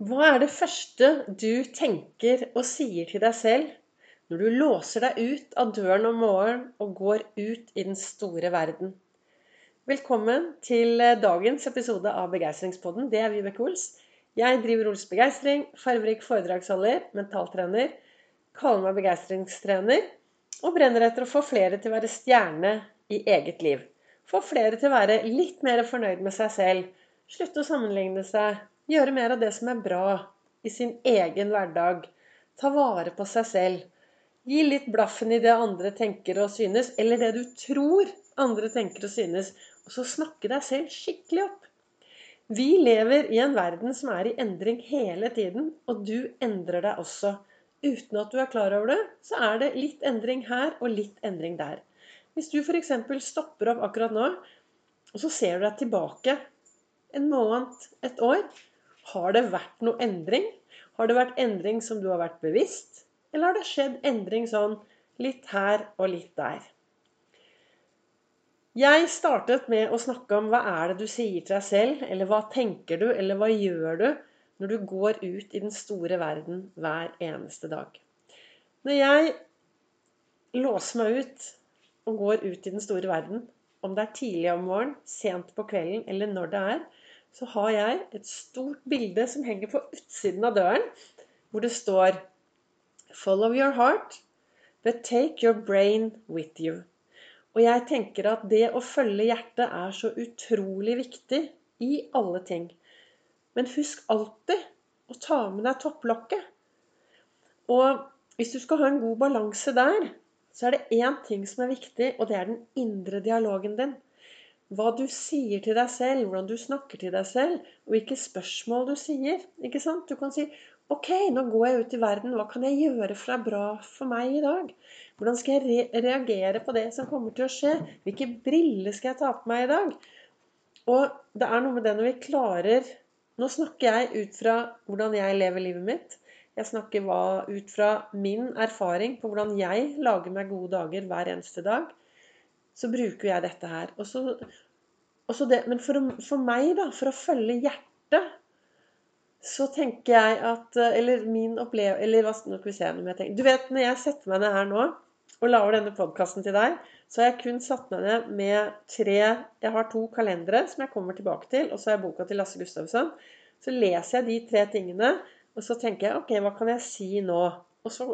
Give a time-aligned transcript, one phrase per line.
[0.00, 3.66] Hva er det første du tenker og sier til deg selv
[4.32, 8.48] når du låser deg ut av døren om morgenen og går ut i den store
[8.54, 8.94] verden?
[9.90, 13.10] Velkommen til dagens episode av Begeistringspodden.
[13.12, 13.84] Det er Vibeke Ols.
[14.40, 17.92] Jeg driver Ols Begeistring, farverik foredragsholder, mentaltrener,
[18.56, 20.08] kaller meg begeistringstrener
[20.64, 22.72] og brenner etter å få flere til å være stjerne
[23.12, 23.84] i eget liv.
[24.24, 26.90] Få flere til å være litt mer fornøyd med seg selv.
[27.28, 30.04] Slutte å sammenligne seg Gjøre mer av det som er bra
[30.66, 32.08] i sin egen hverdag.
[32.58, 33.82] Ta vare på seg selv.
[34.50, 38.08] Gi litt blaffen i det andre tenker og synes, eller det du tror
[38.40, 39.52] andre tenker og synes.
[39.86, 41.68] Og så snakke deg selv skikkelig opp.
[42.50, 46.98] Vi lever i en verden som er i endring hele tiden, og du endrer deg
[46.98, 47.36] også.
[47.86, 51.20] Uten at du er klar over det, så er det litt endring her og litt
[51.22, 51.78] endring der.
[52.34, 52.90] Hvis du f.eks.
[53.22, 54.32] stopper opp akkurat nå,
[55.14, 56.34] og så ser du deg tilbake
[57.14, 58.42] en måned, et år,
[59.12, 60.46] har det vært noe endring?
[60.98, 63.04] Har det vært endring som du har vært bevisst?
[63.32, 64.76] Eller har det skjedd endring sånn
[65.22, 66.62] litt her og litt der?
[68.78, 72.28] Jeg startet med å snakke om hva er det du sier til deg selv, eller
[72.30, 74.08] hva tenker du, eller hva gjør du
[74.60, 77.96] når du går ut i den store verden hver eneste dag?
[78.86, 79.32] Når jeg
[80.60, 81.48] låser meg ut
[82.08, 83.42] og går ut i den store verden,
[83.82, 86.80] om det er tidlig om morgenen, sent på kvelden eller når det er,
[87.36, 90.86] så har jeg et stort bilde som henger på utsiden av døren,
[91.50, 92.18] hvor det står
[93.14, 94.20] Follow your heart,
[94.84, 96.82] but take your brain with you.
[97.54, 101.40] Og jeg tenker at det å følge hjertet er så utrolig viktig
[101.82, 102.68] i alle ting.
[103.58, 104.62] Men husk alltid
[105.10, 106.44] å ta med deg topplokket.
[107.70, 108.04] Og
[108.38, 110.12] hvis du skal ha en god balanse der,
[110.54, 113.98] så er det én ting som er viktig, og det er den indre dialogen din
[114.70, 118.90] hva du sier til deg selv, hvordan du snakker til deg selv, og hvilke spørsmål
[118.90, 119.42] du sier.
[119.66, 120.06] ikke sant?
[120.10, 120.46] Du kan si
[120.90, 122.32] Ok, nå går jeg ut i verden.
[122.34, 124.72] Hva kan jeg gjøre for det bra for meg i dag?
[125.20, 125.62] Hvordan skal jeg
[125.92, 127.76] re reagere på det som kommer til å skje?
[128.02, 129.92] Hvilke briller skal jeg ta på meg i dag?
[130.90, 132.90] Og det er noe med det når vi klarer
[133.40, 134.54] Nå snakker jeg ut fra
[134.90, 136.18] hvordan jeg lever livet mitt.
[136.58, 137.06] Jeg snakker
[137.46, 141.86] ut fra min erfaring på hvordan jeg lager meg gode dager hver eneste dag
[142.76, 143.92] så bruker jeg dette her.
[143.98, 144.22] Og så,
[145.26, 148.36] og så det, men for, for, meg, da, for å følge hjertet,
[149.40, 153.38] så tenker jeg at Eller min opplevelse Eller hva skal vi se om jeg tenker
[153.38, 154.82] Du vet, når jeg setter meg ned her nå
[155.40, 156.74] og lager denne podkasten til deg,
[157.08, 160.92] så har jeg kun satt meg ned med tre Jeg har to kalendere som jeg
[160.92, 163.08] kommer tilbake til, og så har jeg boka til Lasse Gustavsson.
[163.64, 165.14] Så leser jeg de tre tingene,
[165.56, 167.40] og så tenker jeg OK, hva kan jeg si nå?
[167.86, 168.06] Og så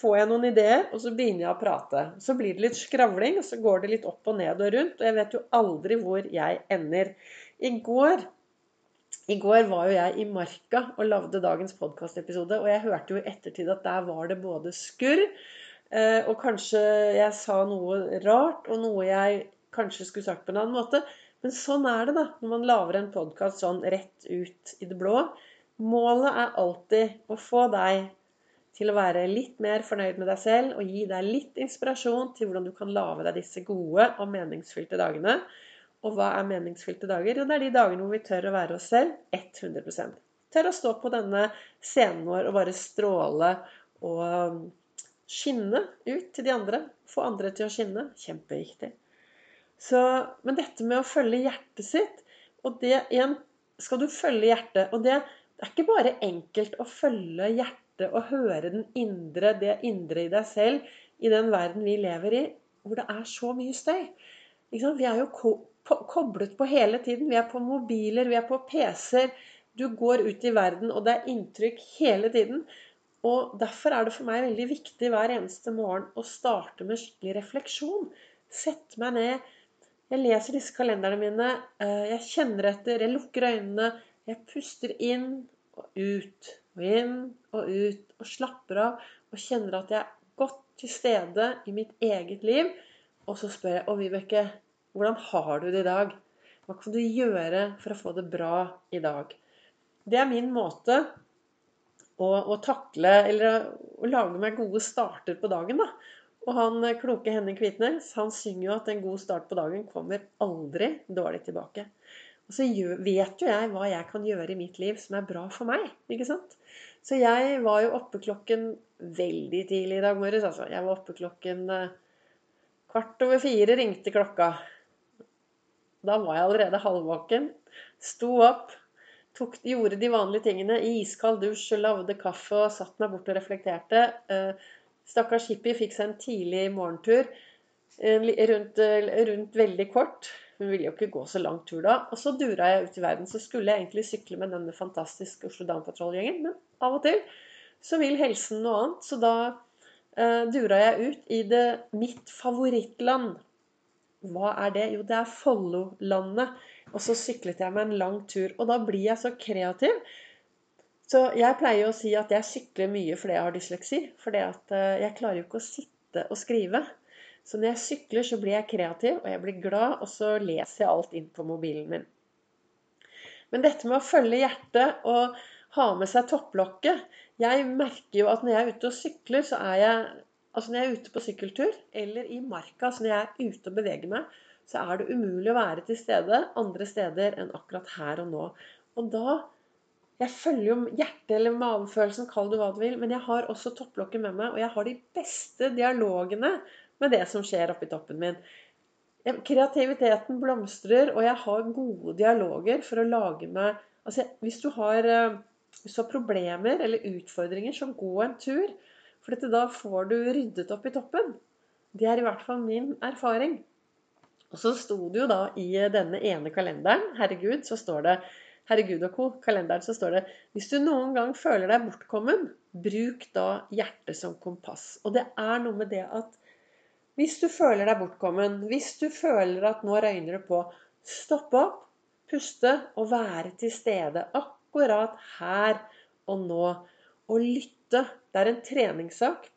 [0.00, 2.02] får jeg noen ideer, og så begynner jeg å prate.
[2.20, 4.98] Så blir det litt skravling, og så går det litt opp og ned og rundt.
[5.00, 7.14] Og jeg vet jo aldri hvor jeg ender.
[7.64, 8.26] I går,
[9.32, 12.60] i går var jo jeg i Marka og lagde dagens podkastepisode.
[12.60, 16.82] Og jeg hørte jo i ettertid at der var det både skurr, eh, og kanskje
[17.16, 21.00] jeg sa noe rart, og noe jeg kanskje skulle sagt på en annen måte.
[21.40, 25.00] Men sånn er det da, når man lager en podkast sånn rett ut i det
[25.00, 25.22] blå.
[25.80, 28.08] Målet er alltid å få deg
[28.78, 32.48] til å være litt mer fornøyd med deg selv og gi deg litt inspirasjon til
[32.48, 35.40] hvordan du kan lage deg disse gode og meningsfylte dagene.
[36.06, 37.40] Og hva er meningsfylte dager?
[37.40, 40.14] Jo, det er de dagene hvor vi tør å være oss selv 100%
[40.54, 41.48] Tør å stå på denne
[41.84, 43.50] scenen vår og bare stråle
[44.06, 44.62] og
[45.28, 46.80] skinne ut til de andre.
[47.10, 48.06] Få andre til å skinne.
[48.16, 48.94] Kjempeviktig.
[49.78, 50.00] Så,
[50.46, 52.24] men dette med å følge hjertet sitt
[52.66, 53.36] og det igjen
[53.78, 54.94] skal du følge hjertet.
[54.96, 55.18] Og det,
[55.58, 60.26] det er ikke bare enkelt å følge hjertet hjertet og høre den indre, det indre
[60.26, 60.80] i deg selv
[61.18, 62.44] i den verden vi lever i,
[62.82, 64.06] hvor det er så mye støy.
[64.70, 67.30] Vi er jo ko koblet på hele tiden.
[67.30, 69.30] Vi er på mobiler, vi er på PC-er.
[69.72, 72.66] Du går ut i verden, og det er inntrykk hele tiden.
[73.24, 77.38] Og Derfor er det for meg veldig viktig hver eneste morgen å starte med skikkelig
[77.38, 78.10] refleksjon.
[78.52, 79.48] Sette meg ned.
[80.12, 81.48] Jeg leser disse kalenderne mine.
[81.80, 83.00] Eh, jeg kjenner etter.
[83.06, 83.90] Jeg lukker øynene.
[84.28, 85.30] Jeg puster inn
[85.78, 87.16] og ut og inn
[87.54, 91.92] og ut og slapper av og kjenner at jeg er godt til stede i mitt
[92.04, 92.70] eget liv.
[93.28, 94.44] Og så spør jeg Å, Vibeke,
[94.96, 96.14] hvordan har du det i dag?
[96.68, 99.32] Hva kan du gjøre for å få det bra i dag?
[100.08, 101.02] Det er min måte
[102.18, 103.68] å, å takle Eller
[103.98, 105.90] å lage meg gode starter på dagen, da.
[106.48, 110.24] Og han kloke Henning Kvitnes han synger jo at en god start på dagen kommer
[110.40, 111.84] aldri dårlig tilbake.
[112.48, 112.64] Og så
[113.04, 115.84] vet jo jeg hva jeg kan gjøre i mitt liv som er bra for meg.
[116.08, 116.57] ikke sant?
[117.08, 118.74] Så jeg var jo oppe klokken
[119.16, 120.44] veldig tidlig i dag morges.
[120.44, 120.66] altså.
[120.68, 121.94] Jeg var oppe klokken eh,
[122.92, 124.50] kvart over fire ringte klokka.
[126.04, 127.48] Da var jeg allerede halvvåken.
[128.10, 128.74] Sto opp,
[129.38, 130.76] tok, gjorde de vanlige tingene.
[131.00, 134.04] Iskald dusj, lagde kaffe og satt meg bort og reflekterte.
[134.28, 134.68] Eh,
[135.08, 137.24] stakkars hippie fikk seg en tidlig morgentur
[137.98, 140.28] rundt, rundt veldig kort.
[140.58, 142.00] Hun ville jo ikke gå så lang tur da.
[142.10, 143.28] Og så dura jeg ut i verden.
[143.30, 147.20] Så skulle jeg egentlig sykle med denne fantastiske Oslo Down Patrol-gjengen, men av og til
[147.84, 149.04] så vil helsen noe annet.
[149.06, 149.34] Så da
[150.18, 151.66] eh, dura jeg ut i det
[151.98, 153.36] mitt favorittland.
[154.26, 154.86] Hva er det?
[154.96, 156.56] Jo, det er Follolandet.
[156.90, 158.54] Og så syklet jeg meg en lang tur.
[158.58, 160.02] Og da blir jeg så kreativ.
[161.08, 164.00] Så jeg pleier å si at jeg sykler mye fordi jeg har dysleksi.
[164.20, 166.82] For eh, jeg klarer jo ikke å sitte og skrive.
[167.48, 170.84] Så når jeg sykler, så blir jeg kreativ, og jeg blir glad, og så leser
[170.84, 172.04] jeg alt inn på mobilen min.
[173.48, 175.38] Men dette med å følge hjertet og
[175.78, 179.60] ha med seg topplokket Jeg merker jo at når jeg er ute og sykler, så
[179.70, 180.00] er jeg
[180.58, 183.70] Altså når jeg er ute på sykkeltur, eller i marka, altså når jeg er ute
[183.70, 187.92] og beveger meg, så er det umulig å være til stede andre steder enn akkurat
[187.94, 188.48] her og nå.
[188.98, 189.38] Og da
[190.18, 193.70] Jeg følger jo hjertet eller magefølelsen, kall det hva du vil, men jeg har også
[193.78, 196.50] topplokket med meg, og jeg har de beste dialogene
[197.02, 198.40] med det som skjer oppi toppen min.
[199.44, 203.76] Kreativiteten blomstrer, og jeg har gode dialoger for å lage meg
[204.08, 205.36] altså, hvis, du har, eh,
[205.82, 208.72] hvis du har problemer eller utfordringer, så gå en tur.
[209.24, 211.34] For dette, da får du ryddet opp i toppen.
[211.98, 213.58] Det er i hvert fall min erfaring.
[214.48, 218.20] Og så sto det jo da i denne ene kalenderen, herregud, så står det
[218.68, 219.26] Herregud og co.
[219.40, 220.20] kalenderen, så står det
[220.52, 224.98] Hvis du noen gang føler deg bortkommen, bruk da hjertet som kompass.
[225.08, 226.36] Og det er noe med det at
[227.18, 230.62] hvis du føler deg bortkommen, hvis du føler at nå røyner det på,
[231.02, 231.80] stopp opp,
[232.30, 235.80] puste og være til stede akkurat her
[236.28, 236.66] og nå.
[237.28, 238.04] Og lytte.
[238.32, 239.48] Det er en treningssak,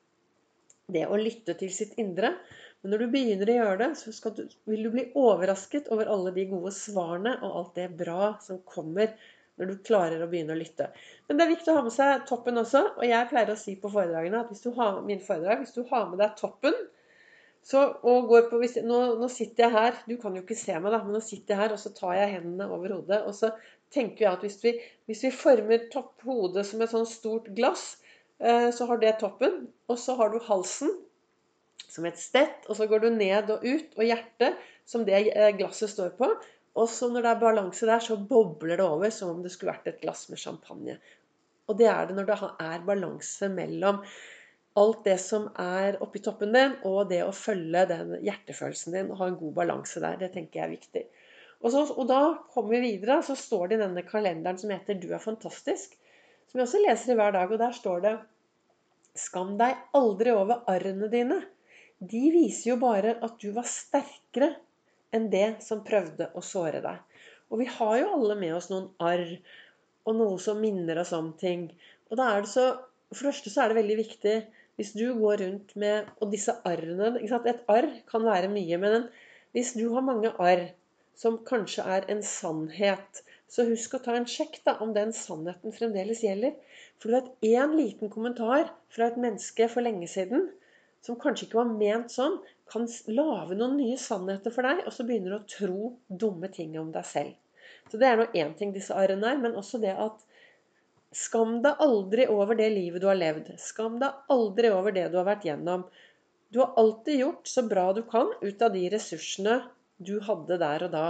[0.92, 2.34] det å lytte til sitt indre.
[2.82, 6.34] Men når du begynner å gjøre det, så du, vil du bli overrasket over alle
[6.36, 9.14] de gode svarene og alt det bra som kommer
[9.60, 10.90] når du klarer å begynne å lytte.
[11.28, 12.82] Men det er viktig å ha med seg toppen også.
[12.98, 15.84] Og jeg pleier å si på foredragene at hvis du har, min foredrag, hvis du
[15.92, 16.76] har med deg toppen
[17.62, 21.02] så, på, hvis, nå, nå, sitter jeg her, du kan jo ikke se meg, da,
[21.06, 23.22] men nå sitter jeg her, og så tar jeg hendene over hodet.
[23.30, 23.52] Og så
[23.94, 24.74] tenker jeg at hvis vi,
[25.10, 27.86] hvis vi former topp hodet som et sånn stort glass,
[28.42, 29.68] eh, så har det toppen.
[29.92, 30.96] Og så har du halsen
[31.92, 34.58] som et stett, og så går du ned og ut, og hjertet
[34.90, 36.32] som det eh, glasset står på.
[36.82, 39.76] Og så når det er balanse der, så bobler det over som om det skulle
[39.76, 40.98] vært et glass med champagne.
[41.70, 44.02] Og det er det når det er balanse mellom
[44.80, 49.20] alt det som er oppi toppen din, og det å følge den hjertefølelsen din og
[49.20, 50.20] ha en god balanse der.
[50.22, 51.06] Det tenker jeg er viktig.
[51.62, 52.22] Og, så, og da
[52.54, 55.98] kommer vi videre, så står det i denne kalenderen som heter 'Du er fantastisk',
[56.50, 58.14] som jeg også leser i hver dag, og der står det
[59.16, 61.44] 'Skam deg aldri over arrene dine'
[62.02, 64.56] de viser jo bare at du var sterkere
[65.14, 66.98] enn det som prøvde å såre deg.
[67.52, 69.28] Og vi har jo alle med oss noen arr
[70.08, 71.68] og noe som minner oss om ting.
[72.10, 72.72] Og da er det så
[73.12, 74.34] For det første så er det veldig viktig
[74.80, 79.10] hvis du går rundt med Og disse arrene Et arr kan være mye, men en,
[79.52, 80.70] hvis du har mange arr
[81.22, 83.20] som kanskje er en sannhet,
[83.52, 86.56] så husk å ta en sjekk da, om den sannheten fremdeles gjelder.
[86.98, 90.48] For du vet, én liten kommentar fra et menneske for lenge siden
[91.06, 92.40] som kanskje ikke var ment sånn,
[92.72, 96.78] kan lage noen nye sannheter for deg, og så begynner du å tro dumme ting
[96.80, 97.34] om deg selv.
[97.92, 100.22] Så det er nå én ting disse arrene er, men også det at
[101.12, 103.52] Skam deg aldri over det livet du har levd.
[103.60, 105.84] Skam deg aldri over det du har vært gjennom.
[106.52, 109.62] Du har alltid gjort så bra du kan ut av de ressursene
[110.00, 111.06] du hadde der og da.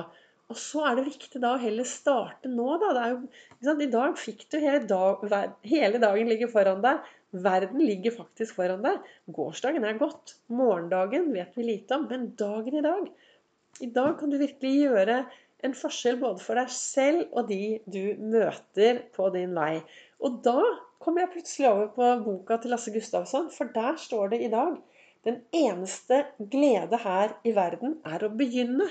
[0.52, 3.06] Og så er det viktig da å heller starte nå, da.
[3.14, 5.24] Jo, I dag fikk du hele, dag,
[5.64, 7.06] hele dagen ligge foran deg.
[7.32, 9.06] Verden ligger faktisk foran deg.
[9.32, 10.36] Gårsdagen er gått.
[10.52, 12.10] Morgendagen vet vi lite om.
[12.10, 13.08] Men dagen i dag
[13.80, 15.22] I dag kan du virkelig gjøre
[15.66, 19.82] en forskjell både for deg selv og de du møter på din vei.
[20.22, 20.60] Og da
[21.02, 24.78] kom jeg plutselig over på boka til Lasse Gustavsson, for der står det i dag
[25.28, 28.88] den eneste glede her i verden er å begynne.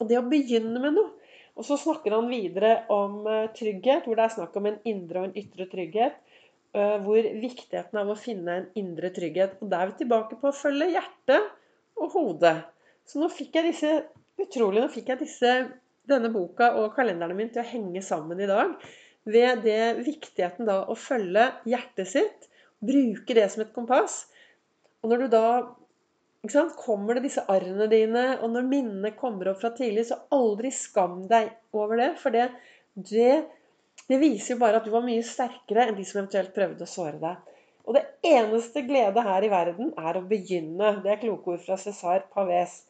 [0.00, 1.10] Og det å begynne med noe.
[1.52, 5.20] Og så snakker han videre om eh, trygghet, hvor det er snakk om en indre
[5.20, 6.16] og en ytre trygghet.
[6.72, 9.58] Eh, hvor viktigheten av å finne en indre trygghet.
[9.60, 11.50] Og da er vi tilbake på å følge hjertet
[12.00, 12.56] og hodet.
[13.04, 13.92] Så nå fikk jeg disse
[14.46, 15.52] utrolig, nå fikk jeg disse,
[16.08, 18.74] denne boka og kalenderen min til å henge sammen i dag.
[19.28, 22.50] Ved det viktigheten da å følge hjertet sitt.
[22.82, 24.24] Bruke det som et kompass.
[25.02, 25.46] Og når du da
[26.50, 30.72] sant, kommer det disse arrene dine, og når minnene kommer opp fra tidlig, så aldri
[30.74, 32.10] skam deg over det.
[32.18, 32.48] For det,
[32.98, 33.44] det
[34.08, 36.90] det viser jo bare at du var mye sterkere enn de som eventuelt prøvde å
[36.90, 37.58] såre deg.
[37.86, 40.96] Og det eneste glede her i verden er å begynne.
[41.02, 42.82] Det er kloke ord fra César Pavés.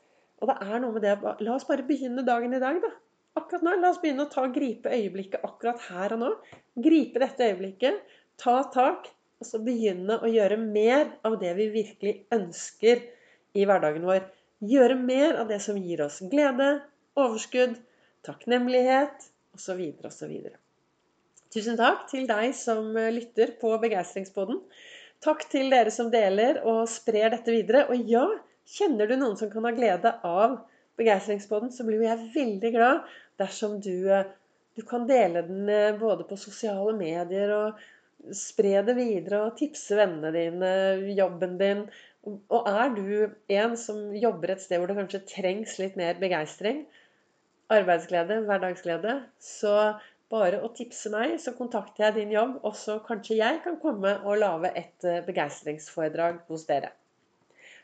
[0.42, 1.14] Og det er noe med det
[1.46, 2.90] La oss bare begynne dagen i dag, da.
[3.38, 3.76] akkurat nå.
[3.78, 6.30] La oss begynne å ta gripe øyeblikket akkurat her og nå.
[6.82, 8.00] Gripe dette øyeblikket.
[8.42, 9.11] Ta tak.
[9.42, 13.00] Og så begynne å gjøre mer av det vi virkelig ønsker
[13.58, 14.26] i hverdagen vår.
[14.62, 16.68] Gjøre mer av det som gir oss glede,
[17.18, 17.75] overskudd,
[18.26, 19.26] takknemlighet
[19.58, 19.80] osv.
[20.06, 20.37] osv.
[21.52, 24.62] Tusen takk til deg som lytter på Begeistringspodden.
[25.22, 27.84] Takk til dere som deler og sprer dette videre.
[27.90, 28.25] Og ja,
[28.69, 30.61] kjenner du noen som kan ha glede av
[31.00, 34.09] Begeistringspodden, så blir jeg veldig glad dersom du,
[34.76, 37.81] du kan dele den eh, både på sosiale medier og
[38.37, 40.73] spre det videre og tipse vennene dine,
[41.16, 41.87] jobben din.
[42.28, 46.85] Og er du en som jobber et sted hvor det kanskje trengs litt mer begeistring,
[47.73, 49.75] arbeidsglede, hverdagsglede, så
[50.33, 54.14] bare å tipse meg, så kontakter jeg din jobb, og så kanskje jeg kan komme
[54.23, 56.92] og lage et eh, begeistringsforedrag hos dere.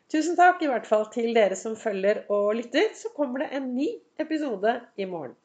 [0.09, 2.95] Tusen takk i hvert fall til dere som følger og lytter.
[2.97, 5.35] Så kommer det en ny episode i morgen.